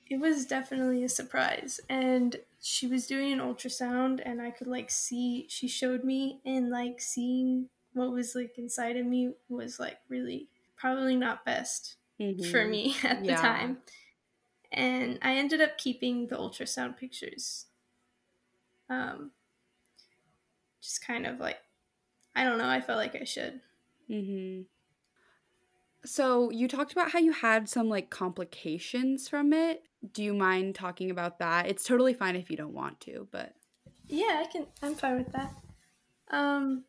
It 0.08 0.20
was 0.20 0.46
definitely 0.46 1.02
a 1.04 1.08
surprise. 1.08 1.80
And 1.88 2.36
she 2.60 2.86
was 2.86 3.06
doing 3.06 3.32
an 3.32 3.40
ultrasound 3.40 4.20
and 4.24 4.40
I 4.42 4.50
could 4.50 4.66
like 4.66 4.90
see 4.90 5.46
she 5.48 5.68
showed 5.68 6.04
me 6.04 6.40
and 6.44 6.70
like 6.70 7.00
seeing 7.00 7.68
what 7.94 8.12
was 8.12 8.34
like 8.34 8.58
inside 8.58 8.96
of 8.96 9.06
me 9.06 9.32
was 9.48 9.80
like 9.80 9.96
really 10.08 10.48
probably 10.76 11.16
not 11.16 11.44
best 11.44 11.96
Mhm. 12.20 12.50
for 12.50 12.64
me 12.66 12.96
at 13.02 13.22
the 13.22 13.34
time. 13.34 13.78
And 14.72 15.18
I 15.22 15.36
ended 15.36 15.60
up 15.60 15.78
keeping 15.78 16.26
the 16.26 16.36
ultrasound 16.36 16.96
pictures. 16.96 17.66
Um, 18.88 19.32
just 20.80 21.04
kind 21.04 21.26
of 21.26 21.38
like, 21.40 21.58
I 22.34 22.44
don't 22.44 22.58
know, 22.58 22.68
I 22.68 22.80
felt 22.80 22.98
like 22.98 23.16
I 23.20 23.24
should. 23.24 23.60
Mm-hmm. 24.10 24.62
So 26.04 26.50
you 26.50 26.68
talked 26.68 26.92
about 26.92 27.10
how 27.10 27.18
you 27.18 27.32
had 27.32 27.68
some 27.68 27.88
like 27.88 28.10
complications 28.10 29.28
from 29.28 29.52
it. 29.52 29.82
Do 30.12 30.22
you 30.22 30.34
mind 30.34 30.74
talking 30.74 31.10
about 31.10 31.38
that? 31.40 31.66
It's 31.66 31.82
totally 31.82 32.14
fine 32.14 32.36
if 32.36 32.50
you 32.50 32.56
don't 32.56 32.74
want 32.74 33.00
to, 33.00 33.26
but 33.32 33.54
Yeah, 34.06 34.42
I 34.44 34.46
can, 34.50 34.66
I'm 34.82 34.94
fine 34.94 35.16
with 35.18 35.32
that. 35.32 35.52
Um, 36.30 36.84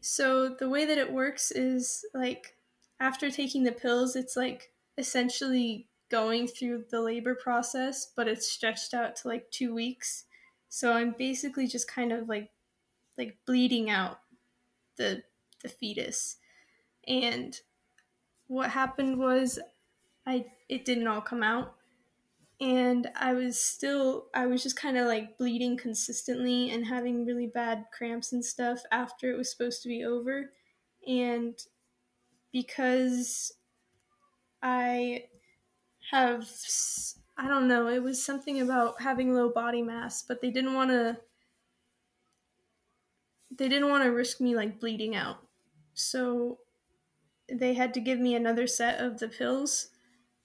so 0.00 0.50
the 0.50 0.68
way 0.68 0.84
that 0.84 0.98
it 0.98 1.12
works 1.12 1.50
is 1.50 2.04
like 2.14 2.53
after 3.00 3.30
taking 3.30 3.64
the 3.64 3.72
pills, 3.72 4.16
it's 4.16 4.36
like 4.36 4.72
essentially 4.96 5.88
going 6.10 6.46
through 6.46 6.84
the 6.90 7.00
labor 7.00 7.34
process, 7.34 8.12
but 8.14 8.28
it's 8.28 8.50
stretched 8.50 8.94
out 8.94 9.16
to 9.16 9.28
like 9.28 9.50
two 9.50 9.74
weeks. 9.74 10.24
So 10.68 10.92
I'm 10.92 11.14
basically 11.16 11.66
just 11.66 11.88
kind 11.88 12.12
of 12.12 12.28
like 12.28 12.50
like 13.16 13.38
bleeding 13.46 13.90
out 13.90 14.20
the 14.96 15.22
the 15.62 15.68
fetus. 15.68 16.36
And 17.06 17.58
what 18.46 18.70
happened 18.70 19.18
was 19.18 19.58
I 20.26 20.46
it 20.68 20.84
didn't 20.84 21.06
all 21.08 21.20
come 21.20 21.42
out. 21.42 21.74
And 22.60 23.10
I 23.16 23.32
was 23.32 23.58
still 23.60 24.26
I 24.34 24.46
was 24.46 24.62
just 24.62 24.76
kind 24.76 24.96
of 24.96 25.06
like 25.06 25.36
bleeding 25.36 25.76
consistently 25.76 26.70
and 26.70 26.86
having 26.86 27.26
really 27.26 27.46
bad 27.46 27.86
cramps 27.96 28.32
and 28.32 28.44
stuff 28.44 28.82
after 28.92 29.30
it 29.30 29.36
was 29.36 29.50
supposed 29.50 29.82
to 29.82 29.88
be 29.88 30.04
over. 30.04 30.52
And 31.06 31.58
because 32.54 33.52
I 34.62 35.24
have 36.12 36.48
I 37.36 37.48
don't 37.48 37.66
know, 37.66 37.88
it 37.88 38.02
was 38.02 38.24
something 38.24 38.60
about 38.60 39.02
having 39.02 39.34
low 39.34 39.50
body 39.50 39.82
mass, 39.82 40.22
but 40.22 40.40
they 40.40 40.52
didn't 40.52 40.74
want 40.74 40.90
to 40.90 41.20
they 43.50 43.68
didn't 43.68 43.88
want 43.88 44.04
to 44.04 44.10
risk 44.10 44.40
me 44.40 44.54
like 44.54 44.78
bleeding 44.78 45.16
out. 45.16 45.38
So 45.94 46.60
they 47.48 47.74
had 47.74 47.92
to 47.94 48.00
give 48.00 48.20
me 48.20 48.34
another 48.36 48.66
set 48.66 49.00
of 49.00 49.18
the 49.18 49.28
pills, 49.28 49.88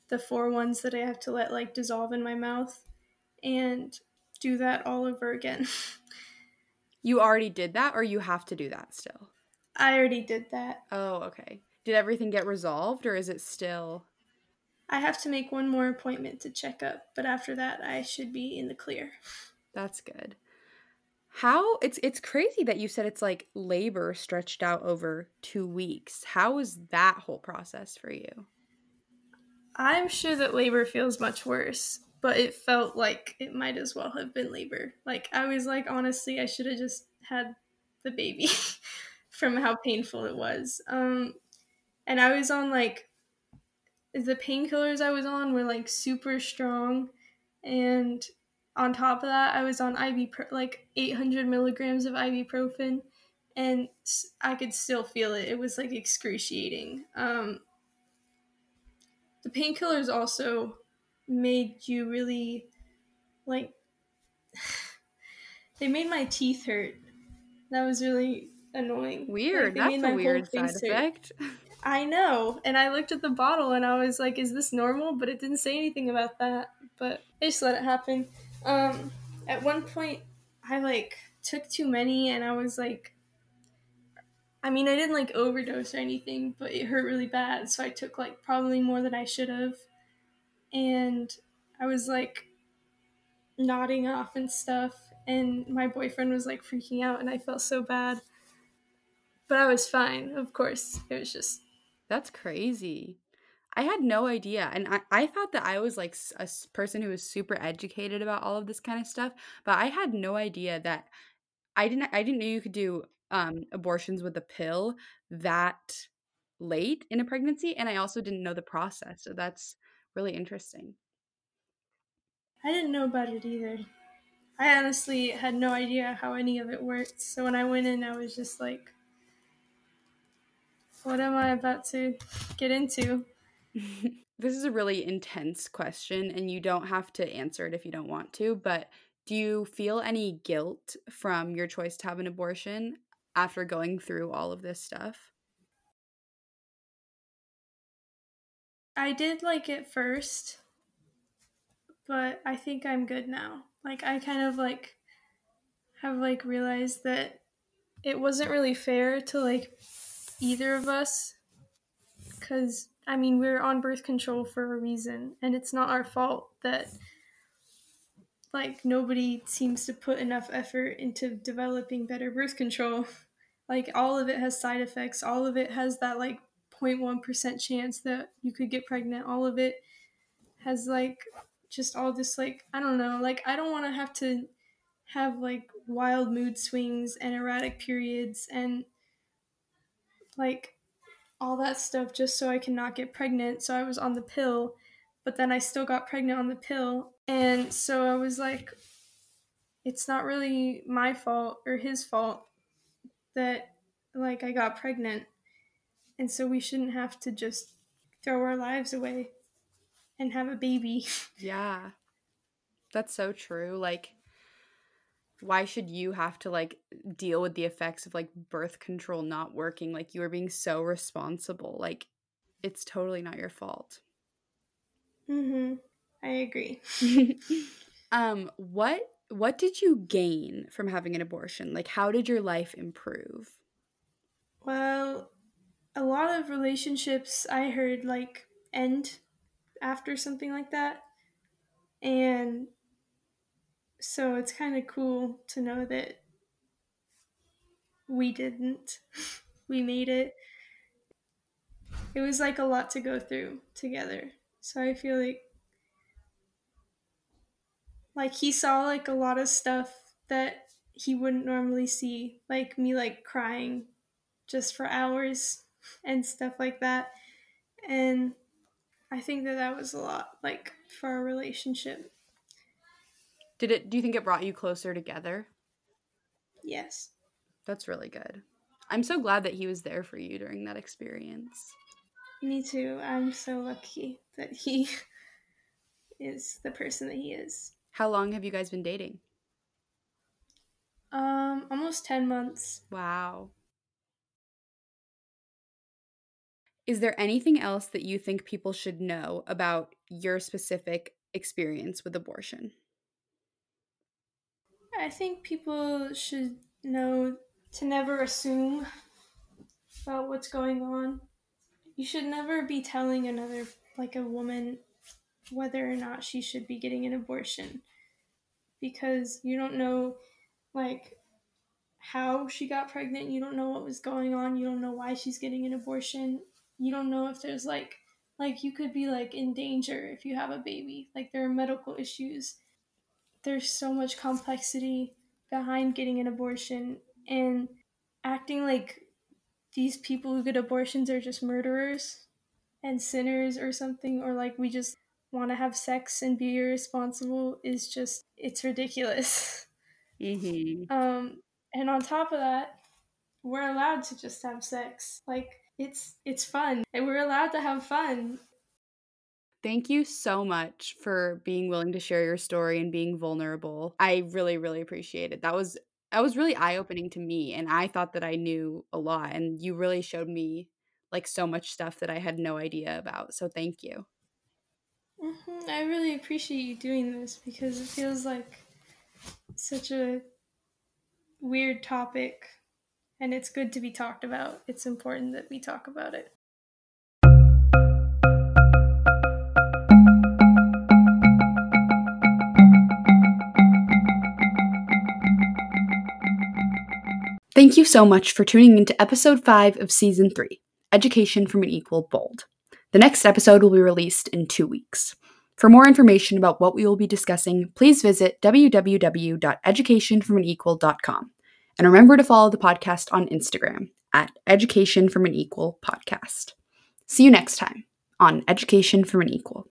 the 0.10 0.20
four 0.20 0.50
ones 0.50 0.82
that 0.82 0.96
I 0.96 1.00
have 1.00 1.20
to 1.22 1.32
let 1.32 1.52
like 1.52 1.76
dissolve 1.76 2.12
in 2.12 2.24
my 2.24 2.36
mouth 2.36 2.90
and 3.44 3.98
do 4.40 4.58
that 4.58 4.86
all 4.88 5.06
over 5.06 5.32
again. 5.32 5.68
you 7.04 7.22
already 7.22 7.50
did 7.50 7.74
that 7.74 7.96
or 7.96 8.04
you 8.04 8.20
have 8.20 8.46
to 8.46 8.56
do 8.56 8.70
that 8.70 8.96
still? 8.96 9.30
I 9.76 9.98
already 9.98 10.22
did 10.22 10.52
that. 10.52 10.84
Oh, 10.92 11.24
okay. 11.24 11.62
Did 11.90 11.96
everything 11.96 12.30
get 12.30 12.46
resolved 12.46 13.08
or 13.08 13.16
is 13.16 13.30
it 13.30 13.42
still 13.42 14.06
I 14.88 15.00
have 15.00 15.20
to 15.24 15.30
make 15.30 15.52
one 15.52 15.68
more 15.68 15.88
appointment 15.88 16.40
to 16.42 16.52
check 16.52 16.84
up, 16.84 17.08
but 17.16 17.26
after 17.26 17.56
that 17.56 17.82
I 17.82 18.04
should 18.04 18.32
be 18.32 18.60
in 18.60 18.68
the 18.68 18.76
clear. 18.76 19.14
That's 19.74 20.00
good. 20.00 20.36
How 21.30 21.78
it's 21.78 22.00
it's 22.04 22.20
crazy 22.20 22.64
that 22.66 22.78
you 22.78 22.88
said 22.88 23.08
it's 23.08 23.24
like 23.24 23.48
labor 23.56 24.14
stretched 24.14 24.62
out 24.62 24.84
over 24.84 25.32
2 25.42 25.66
weeks. 25.66 26.24
How 26.24 26.54
was 26.58 26.78
that 26.92 27.18
whole 27.26 27.40
process 27.40 27.98
for 27.98 28.12
you? 28.12 28.46
I'm 29.76 30.10
sure 30.10 30.36
that 30.36 30.54
labor 30.54 30.86
feels 30.86 31.20
much 31.20 31.44
worse, 31.44 32.02
but 32.22 32.38
it 32.38 32.54
felt 32.54 32.96
like 32.96 33.36
it 33.40 33.56
might 33.56 33.78
as 33.78 33.96
well 33.96 34.12
have 34.12 34.32
been 34.32 34.52
labor. 34.52 34.94
Like 35.08 35.28
I 35.34 35.48
was 35.48 35.66
like 35.66 35.90
honestly 35.90 36.40
I 36.40 36.46
should 36.46 36.68
have 36.68 36.78
just 36.78 37.08
had 37.28 37.56
the 38.04 38.12
baby 38.12 38.48
from 39.32 39.58
how 39.58 39.76
painful 39.76 40.26
it 40.26 40.36
was. 40.36 40.82
Um 40.88 41.34
and 42.10 42.20
I 42.20 42.36
was 42.36 42.52
on 42.52 42.72
like 42.72 43.08
the 44.14 44.36
painkillers 44.36 45.00
I 45.00 45.12
was 45.12 45.26
on 45.26 45.54
were 45.54 45.64
like 45.64 45.88
super 45.88 46.40
strong 46.40 47.10
and 47.64 48.26
on 48.76 48.92
top 48.92 49.24
of 49.24 49.30
that 49.30 49.56
I 49.56 49.64
was 49.64 49.80
on 49.80 49.96
ibuprofen 49.96 50.52
like 50.52 50.88
800 50.96 51.48
milligrams 51.48 52.06
of 52.06 52.14
ibuprofen 52.16 53.02
and 53.56 53.88
I 54.42 54.56
could 54.56 54.74
still 54.74 55.04
feel 55.04 55.34
it. 55.34 55.48
It 55.50 55.60
was 55.60 55.78
like 55.78 55.92
excruciating. 55.92 57.04
Um, 57.16 57.60
the 59.44 59.50
painkillers 59.50 60.08
also 60.10 60.78
made 61.28 61.76
you 61.88 62.10
really 62.10 62.66
like 63.46 63.72
they 65.80 65.88
made 65.88 66.10
my 66.10 66.26
teeth 66.26 66.66
hurt. 66.66 66.96
That 67.70 67.86
was 67.86 68.02
really 68.02 68.48
annoying. 68.74 69.28
Weird. 69.30 69.76
made 69.76 70.02
That's 70.02 70.14
a 70.14 70.16
weird 70.16 70.52
side 70.52 70.72
hurt. 70.72 70.84
effect. 70.84 71.32
I 71.84 72.06
know. 72.06 72.60
And 72.66 72.78
I 72.78 72.90
looked 72.90 73.12
at 73.12 73.22
the 73.22 73.30
bottle 73.30 73.72
and 73.72 73.86
I 73.86 73.98
was 74.04 74.20
like, 74.20 74.38
is 74.38 74.54
this 74.54 74.74
normal? 74.74 75.14
But 75.14 75.30
it 75.30 75.40
didn't 75.40 75.58
say 75.58 75.78
anything 75.78 76.10
about 76.10 76.40
that. 76.40 76.72
But 76.98 77.24
I 77.42 77.46
just 77.46 77.62
let 77.62 77.76
it 77.76 77.84
happen. 77.84 78.28
Um, 78.66 79.12
at 79.48 79.64
one 79.64 79.84
point, 79.84 80.22
I 80.68 80.80
like 80.80 81.18
took 81.42 81.68
too 81.70 81.88
many 81.88 82.30
and 82.30 82.44
I 82.44 82.52
was 82.52 82.78
like, 82.78 83.14
I 84.62 84.70
mean, 84.70 84.90
I 84.90 84.96
didn't 84.96 85.16
like 85.16 85.32
overdose 85.32 85.94
or 85.96 85.98
anything, 85.98 86.54
but 86.60 86.74
it 86.74 86.86
hurt 86.86 87.06
really 87.06 87.28
bad. 87.28 87.70
So 87.70 87.84
I 87.84 87.90
took 87.90 88.18
like 88.18 88.42
probably 88.42 88.82
more 88.82 89.02
than 89.02 89.14
I 89.14 89.24
should 89.24 89.50
have. 89.50 89.76
And 90.74 91.34
I 91.80 91.86
was 91.86 92.08
like 92.08 92.48
nodding 93.58 94.08
off 94.08 94.36
and 94.36 94.52
stuff. 94.52 94.94
And 95.28 95.66
my 95.68 95.88
boyfriend 95.88 96.32
was 96.32 96.46
like 96.46 96.64
freaking 96.64 97.04
out 97.04 97.22
and 97.22 97.30
I 97.30 97.38
felt 97.38 97.62
so 97.62 97.82
bad. 97.82 98.22
But 99.48 99.60
I 99.60 99.66
was 99.66 99.88
fine, 99.88 100.38
of 100.38 100.52
course. 100.54 101.00
It 101.10 101.20
was 101.20 101.32
just 101.32 101.62
That's 102.10 102.30
crazy. 102.30 103.20
I 103.76 103.84
had 103.84 104.02
no 104.02 104.28
idea. 104.28 104.70
And 104.74 104.88
I, 104.88 105.02
I 105.12 105.28
thought 105.28 105.52
that 105.54 105.66
I 105.66 105.80
was 105.80 105.96
like 105.96 106.16
a 106.38 106.50
person 106.74 107.02
who 107.02 107.10
was 107.10 107.24
super 107.24 107.56
educated 107.62 108.22
about 108.22 108.44
all 108.44 108.58
of 108.58 108.66
this 108.66 108.80
kind 108.80 109.00
of 109.00 109.08
stuff, 109.08 109.34
but 109.64 109.78
I 109.78 109.86
had 109.86 110.14
no 110.14 110.36
idea 110.36 110.80
that 110.82 111.08
I 111.76 111.88
didn't 111.88 112.10
I 112.14 112.24
didn't 112.24 112.40
know 112.40 112.46
you 112.48 112.62
could 112.62 112.72
do 112.74 113.04
um 113.32 113.66
abortions 113.72 114.24
with 114.24 114.36
a 114.38 114.42
pill 114.42 114.96
that 115.32 116.08
late 116.60 117.06
in 117.10 117.20
a 117.22 117.26
pregnancy 117.26 117.76
and 117.78 117.88
I 117.88 117.98
also 117.98 118.22
didn't 118.22 118.44
know 118.44 118.54
the 118.54 118.62
process. 118.62 119.24
So 119.24 119.34
that's 119.34 119.76
really 120.16 120.34
interesting. 120.34 120.96
I 122.64 122.72
didn't 122.72 122.92
know 122.92 123.06
about 123.06 123.30
it 123.30 123.46
either. 123.46 123.80
I 124.60 124.78
honestly 124.78 125.30
had 125.30 125.56
no 125.56 125.72
idea 125.72 126.18
how 126.22 126.34
any 126.34 126.60
of 126.60 126.70
it 126.70 126.84
worked. 126.84 127.22
So 127.22 127.46
when 127.46 127.56
I 127.56 127.64
went 127.64 127.88
in, 127.88 128.04
I 128.04 128.18
was 128.18 128.36
just 128.36 128.60
like, 128.60 128.92
what 131.04 131.20
am 131.20 131.36
I 131.36 131.50
about 131.50 131.86
to 131.90 132.16
get 132.58 132.72
into? 132.72 133.26
this 133.74 134.56
is 134.56 134.64
a 134.64 134.72
really 134.72 135.06
intense 135.06 135.68
question 135.68 136.32
and 136.32 136.50
you 136.50 136.60
don't 136.60 136.88
have 136.88 137.12
to 137.14 137.30
answer 137.34 137.68
it 137.68 137.74
if 137.74 137.86
you 137.86 137.92
don't 137.92 138.08
want 138.08 138.34
to, 138.34 138.56
but 138.56 138.90
do 139.26 139.36
you 139.36 139.66
feel 139.66 140.00
any 140.00 140.40
guilt 140.44 140.96
from 141.12 141.56
your 141.56 141.68
choice 141.68 141.98
to 141.98 142.08
have 142.08 142.20
an 142.20 142.28
abortion 142.28 142.98
after 143.36 143.64
going 143.64 144.00
through 144.00 144.32
all 144.32 144.52
of 144.52 144.62
this 144.62 144.82
stuff? 144.82 145.18
I 148.98 149.14
did 149.14 149.44
like 149.44 149.70
it 149.70 149.88
first, 149.88 150.58
but 152.08 152.42
I 152.46 152.56
think 152.56 152.86
I'm 152.86 153.06
good 153.06 153.28
now. 153.30 153.64
Like, 153.86 154.04
I 154.04 154.20
kind 154.20 154.42
of 154.42 154.56
like 154.56 154.96
have 156.02 156.18
like 156.18 156.44
realized 156.44 157.04
that 157.04 157.40
it 158.04 158.20
wasn't 158.20 158.50
really 158.50 158.74
fair 158.74 159.22
to 159.22 159.40
like 159.40 159.72
either 160.40 160.76
of 160.76 160.88
us 160.88 161.36
because 162.40 162.90
I 163.08 163.18
mean, 163.18 163.40
we're 163.40 163.60
on 163.60 163.82
birth 163.82 164.04
control 164.04 164.46
for 164.46 164.76
a 164.76 164.78
reason, 164.78 165.34
and 165.42 165.56
it's 165.56 165.74
not 165.74 165.90
our 165.90 166.04
fault 166.04 166.50
that 166.64 166.88
like 168.54 168.84
nobody 168.84 169.44
seems 169.46 169.86
to 169.86 169.94
put 169.94 170.20
enough 170.20 170.50
effort 170.52 170.98
into 171.00 171.36
developing 171.36 172.06
better 172.06 172.32
birth 172.32 172.56
control. 172.56 173.06
Like 173.68 173.90
all 173.94 174.18
of 174.18 174.30
it 174.30 174.40
has 174.40 174.60
side 174.60 174.82
effects. 174.82 175.24
All 175.24 175.46
of 175.46 175.58
it 175.58 175.72
has 175.72 176.00
that 176.00 176.18
like 176.18 176.40
0.1% 176.82 177.62
chance 177.62 178.00
that 178.02 178.32
you 178.42 178.52
could 178.52 178.70
get 178.70 178.86
pregnant. 178.86 179.26
All 179.28 179.46
of 179.46 179.60
it 179.60 179.76
has 180.64 180.88
like 180.88 181.20
just 181.70 181.96
all 181.96 182.14
this 182.14 182.38
like 182.38 182.66
I 182.74 182.80
don't 182.80 182.98
know, 182.98 183.20
like 183.22 183.42
I 183.46 183.56
don't 183.56 183.72
want 183.72 183.86
to 183.86 183.92
have 183.92 184.14
to 184.16 184.46
have 185.14 185.40
like 185.40 185.70
wild 185.88 186.32
mood 186.32 186.58
swings 186.58 187.16
and 187.16 187.34
erratic 187.34 187.80
periods 187.80 188.48
and 188.52 188.86
like 190.40 190.74
all 191.42 191.58
that 191.58 191.80
stuff 191.80 192.14
just 192.14 192.40
so 192.40 192.50
I 192.50 192.58
can 192.58 192.74
not 192.74 192.96
get 192.96 193.14
pregnant. 193.14 193.62
So 193.62 193.76
I 193.76 193.84
was 193.84 193.98
on 193.98 194.14
the 194.14 194.22
pill, 194.22 194.74
but 195.24 195.38
then 195.38 195.52
I 195.52 195.60
still 195.60 195.86
got 195.86 196.08
pregnant 196.08 196.40
on 196.40 196.48
the 196.48 196.56
pill. 196.56 197.12
And 197.28 197.72
so 197.72 198.06
I 198.08 198.16
was 198.16 198.40
like, 198.40 198.74
it's 199.86 200.08
not 200.08 200.24
really 200.24 200.82
my 200.88 201.14
fault 201.14 201.60
or 201.66 201.78
his 201.78 202.04
fault 202.04 202.46
that 203.36 203.76
like 204.16 204.44
I 204.44 204.52
got 204.52 204.80
pregnant. 204.80 205.24
And 206.18 206.30
so 206.32 206.48
we 206.48 206.60
shouldn't 206.60 206.94
have 206.94 207.20
to 207.22 207.32
just 207.32 207.74
throw 208.24 208.42
our 208.42 208.58
lives 208.58 208.94
away 208.94 209.30
and 210.18 210.34
have 210.34 210.48
a 210.48 210.56
baby. 210.56 211.06
Yeah. 211.38 211.92
That's 212.92 213.16
so 213.16 213.32
true. 213.32 213.78
Like 213.78 214.10
why 215.42 215.66
should 215.66 215.90
you 215.90 216.12
have 216.12 216.38
to 216.40 216.50
like 216.50 216.78
deal 217.16 217.42
with 217.42 217.56
the 217.56 217.66
effects 217.66 218.06
of 218.06 218.14
like 218.14 218.30
birth 218.50 218.80
control 218.80 219.22
not 219.22 219.54
working? 219.54 219.94
Like 219.94 220.14
you 220.14 220.22
are 220.24 220.30
being 220.30 220.50
so 220.50 220.82
responsible. 220.82 221.78
Like 221.80 222.08
it's 222.64 222.84
totally 222.84 223.22
not 223.22 223.38
your 223.38 223.50
fault. 223.50 224.00
Mm-hmm. 225.30 225.76
i 226.24 226.28
agree. 226.28 226.82
Um 228.12 228.50
what 228.58 229.02
what 229.30 229.60
did 229.60 229.84
you 229.84 229.98
gain 230.08 230.66
from 230.72 230.88
having 230.88 231.16
an 231.16 231.22
abortion? 231.22 231.74
Like 231.76 231.88
how 231.88 232.12
did 232.12 232.28
your 232.28 232.42
life 232.42 232.74
improve? 232.74 233.52
Well 234.66 235.30
a 235.96 236.04
lot 236.04 236.40
of 236.40 236.50
relationships 236.50 237.48
i 237.50 237.70
heard 237.70 238.06
like 238.06 238.46
end 238.72 239.20
after 239.82 240.18
something 240.18 240.52
like 240.52 240.72
that. 240.72 241.04
And 242.02 242.68
so 244.00 244.36
it's 244.36 244.52
kind 244.54 244.78
of 244.78 244.88
cool 244.88 245.40
to 245.48 245.62
know 245.62 245.86
that 245.86 246.22
we 248.08 248.32
didn't. 248.32 249.00
we 249.68 249.82
made 249.82 250.10
it. 250.10 250.36
It 252.16 252.22
was 252.22 252.40
like 252.40 252.60
a 252.60 252.64
lot 252.64 252.90
to 252.92 253.00
go 253.00 253.20
through 253.20 253.60
together. 253.76 254.32
So 254.62 254.82
I 254.82 254.94
feel 254.94 255.18
like 255.18 255.42
like 258.16 258.34
he 258.34 258.52
saw 258.52 258.84
like 258.84 259.08
a 259.08 259.14
lot 259.14 259.38
of 259.38 259.48
stuff 259.48 259.94
that 260.28 260.66
he 260.94 261.16
wouldn't 261.16 261.46
normally 261.46 261.88
see, 261.88 262.42
like 262.50 262.78
me 262.78 262.94
like 262.94 263.24
crying 263.24 263.86
just 264.48 264.76
for 264.76 264.86
hours 264.88 265.64
and 266.04 266.26
stuff 266.26 266.60
like 266.60 266.80
that. 266.82 267.12
And 267.88 268.34
I 269.12 269.22
think 269.22 269.46
that 269.46 269.56
that 269.56 269.78
was 269.78 269.94
a 269.94 270.00
lot 270.00 270.32
like 270.44 270.74
for 271.00 271.10
our 271.10 271.24
relationship. 271.24 272.12
Did 273.60 273.72
it 273.72 273.90
do 273.90 273.98
you 273.98 274.02
think 274.02 274.16
it 274.16 274.24
brought 274.24 274.44
you 274.44 274.54
closer 274.54 274.94
together? 274.94 275.48
Yes. 276.64 277.10
That's 277.66 277.88
really 277.88 278.10
good. 278.10 278.42
I'm 278.90 279.04
so 279.04 279.20
glad 279.20 279.44
that 279.44 279.54
he 279.54 279.68
was 279.68 279.82
there 279.82 280.02
for 280.02 280.18
you 280.18 280.40
during 280.40 280.66
that 280.66 280.78
experience. 280.78 281.72
Me 282.42 282.64
too. 282.64 283.00
I'm 283.04 283.32
so 283.32 283.60
lucky 283.60 284.22
that 284.38 284.54
he 284.54 284.90
is 286.20 286.60
the 286.64 286.72
person 286.72 287.08
that 287.10 287.18
he 287.18 287.34
is. 287.34 287.74
How 287.92 288.10
long 288.10 288.32
have 288.32 288.46
you 288.46 288.52
guys 288.52 288.70
been 288.70 288.82
dating? 288.82 289.20
Um, 291.12 291.66
almost 291.70 292.06
10 292.06 292.28
months. 292.28 292.82
Wow. 292.90 293.50
Is 296.88 297.02
there 297.02 297.20
anything 297.20 297.60
else 297.60 297.88
that 297.88 298.04
you 298.04 298.18
think 298.18 298.46
people 298.46 298.74
should 298.74 299.02
know 299.02 299.44
about 299.46 299.94
your 300.08 300.40
specific 300.40 301.14
experience 301.34 302.04
with 302.04 302.16
abortion? 302.16 302.72
I 305.00 305.10
think 305.10 305.44
people 305.44 306.14
should 306.14 306.58
know 306.84 307.38
to 307.74 307.86
never 307.86 308.22
assume 308.22 308.86
about 310.04 310.28
what's 310.28 310.50
going 310.50 310.82
on. 310.82 311.22
You 311.96 312.06
should 312.06 312.26
never 312.26 312.64
be 312.64 312.82
telling 312.82 313.28
another, 313.28 313.66
like 313.98 314.16
a 314.16 314.22
woman, 314.22 314.80
whether 315.52 315.90
or 315.90 315.96
not 315.96 316.24
she 316.24 316.42
should 316.42 316.68
be 316.68 316.80
getting 316.80 317.06
an 317.06 317.14
abortion 317.14 317.82
because 318.82 319.40
you 319.44 319.58
don't 319.58 319.76
know, 319.76 320.16
like, 320.74 321.18
how 321.98 322.48
she 322.48 322.68
got 322.68 322.92
pregnant. 322.92 323.30
You 323.30 323.42
don't 323.42 323.58
know 323.58 323.70
what 323.70 323.84
was 323.84 324.00
going 324.00 324.34
on. 324.34 324.58
You 324.58 324.66
don't 324.66 324.82
know 324.82 324.92
why 324.92 325.14
she's 325.14 325.38
getting 325.38 325.66
an 325.66 325.74
abortion. 325.74 326.40
You 326.78 326.92
don't 326.92 327.10
know 327.10 327.28
if 327.28 327.42
there's, 327.42 327.66
like, 327.66 327.96
like 328.40 328.64
you 328.64 328.72
could 328.72 328.94
be 328.94 329.08
like 329.08 329.34
in 329.36 329.54
danger 329.54 330.10
if 330.12 330.26
you 330.26 330.34
have 330.36 330.50
a 330.50 330.58
baby 330.58 331.10
like 331.14 331.30
there 331.32 331.44
are 331.44 331.50
medical 331.50 331.96
issues 332.00 332.56
there's 333.44 333.70
so 333.70 333.94
much 333.94 334.18
complexity 334.18 335.14
behind 335.50 335.96
getting 335.96 336.20
an 336.20 336.28
abortion 336.28 336.98
and 337.28 337.68
acting 338.24 338.64
like 338.64 339.02
these 339.76 339.98
people 339.98 340.34
who 340.34 340.44
get 340.44 340.58
abortions 340.58 341.10
are 341.10 341.22
just 341.22 341.44
murderers 341.44 342.26
and 342.84 343.02
sinners 343.02 343.58
or 343.58 343.72
something 343.72 344.22
or 344.24 344.34
like 344.34 344.58
we 344.58 344.70
just 344.70 344.98
want 345.32 345.52
to 345.52 345.56
have 345.56 345.76
sex 345.76 346.22
and 346.22 346.38
be 346.38 346.58
irresponsible 346.58 347.60
is 347.64 347.88
just 347.88 348.26
it's 348.38 348.64
ridiculous. 348.64 349.68
Mm-hmm. 350.22 350.92
um 350.94 351.38
and 351.74 351.90
on 351.90 352.02
top 352.02 352.32
of 352.32 352.40
that 352.40 352.80
we're 353.44 353.70
allowed 353.70 354.04
to 354.04 354.18
just 354.18 354.44
have 354.44 354.64
sex. 354.64 355.22
Like 355.28 355.50
it's 355.78 356.16
it's 356.26 356.44
fun. 356.44 356.84
And 356.94 357.06
we're 357.06 357.24
allowed 357.24 357.52
to 357.52 357.62
have 357.62 357.86
fun 357.86 358.40
Thank 359.62 359.90
you 359.90 360.06
so 360.06 360.46
much 360.46 360.96
for 361.04 361.42
being 361.44 361.68
willing 361.68 361.92
to 361.92 362.00
share 362.00 362.24
your 362.24 362.38
story 362.38 362.80
and 362.80 362.92
being 362.92 363.18
vulnerable. 363.18 363.94
I 364.00 364.24
really, 364.32 364.58
really 364.58 364.82
appreciate 364.82 365.34
it. 365.34 365.42
That 365.42 365.54
was 365.54 365.78
that 366.12 366.24
was 366.24 366.38
really 366.38 366.56
eye-opening 366.56 367.10
to 367.12 367.20
me 367.20 367.54
and 367.54 367.70
I 367.70 367.88
thought 367.88 368.14
that 368.14 368.24
I 368.24 368.36
knew 368.36 368.84
a 368.92 368.98
lot 368.98 369.34
and 369.34 369.60
you 369.60 369.76
really 369.76 370.02
showed 370.02 370.28
me 370.28 370.68
like 371.12 371.28
so 371.28 371.46
much 371.46 371.70
stuff 371.72 372.00
that 372.00 372.10
I 372.10 372.18
had 372.18 372.40
no 372.40 372.58
idea 372.58 372.98
about. 372.98 373.34
So 373.34 373.48
thank 373.48 373.84
you. 373.84 374.06
Mm-hmm. 375.24 375.70
I 375.70 375.82
really 375.84 376.16
appreciate 376.16 376.62
you 376.62 376.76
doing 376.76 377.20
this 377.20 377.40
because 377.44 377.80
it 377.80 377.88
feels 377.88 378.26
like 378.26 378.66
such 379.56 379.92
a 379.92 380.22
weird 381.42 381.84
topic 381.84 382.46
and 383.20 383.34
it's 383.34 383.50
good 383.50 383.74
to 383.74 383.82
be 383.82 383.92
talked 383.92 384.24
about. 384.24 384.62
It's 384.68 384.86
important 384.86 385.34
that 385.34 385.48
we 385.52 385.60
talk 385.60 385.88
about 385.88 386.14
it. 386.14 386.32
Thank 397.60 397.76
you 397.76 397.84
so 397.84 398.06
much 398.06 398.32
for 398.32 398.46
tuning 398.46 398.78
into 398.78 399.02
episode 399.02 399.44
5 399.44 399.82
of 399.82 399.92
season 399.92 400.30
3 400.30 400.62
Education 400.94 401.46
from 401.46 401.64
an 401.64 401.68
Equal 401.68 402.08
Bold. 402.10 402.46
The 402.94 403.00
next 403.00 403.26
episode 403.26 403.62
will 403.62 403.72
be 403.72 403.82
released 403.82 404.30
in 404.30 404.48
two 404.48 404.66
weeks. 404.66 405.14
For 405.58 405.70
more 405.70 405.86
information 405.86 406.38
about 406.38 406.62
what 406.62 406.74
we 406.74 406.86
will 406.86 406.96
be 406.96 407.06
discussing, 407.06 407.74
please 407.76 408.02
visit 408.02 408.42
www.educationfromAnequal.com. 408.42 411.32
And 411.78 411.86
remember 411.86 412.16
to 412.16 412.24
follow 412.24 412.50
the 412.50 412.58
podcast 412.58 413.10
on 413.12 413.28
Instagram 413.28 413.90
at 414.14 414.32
Education 414.48 415.10
from 415.10 415.26
an 415.26 415.36
Equal 415.36 415.80
Podcast. 415.86 416.54
See 417.08 417.26
you 417.26 417.32
next 417.32 417.58
time 417.58 417.84
on 418.22 418.46
Education 418.48 419.04
from 419.04 419.20
an 419.20 419.28
Equal. 419.28 419.68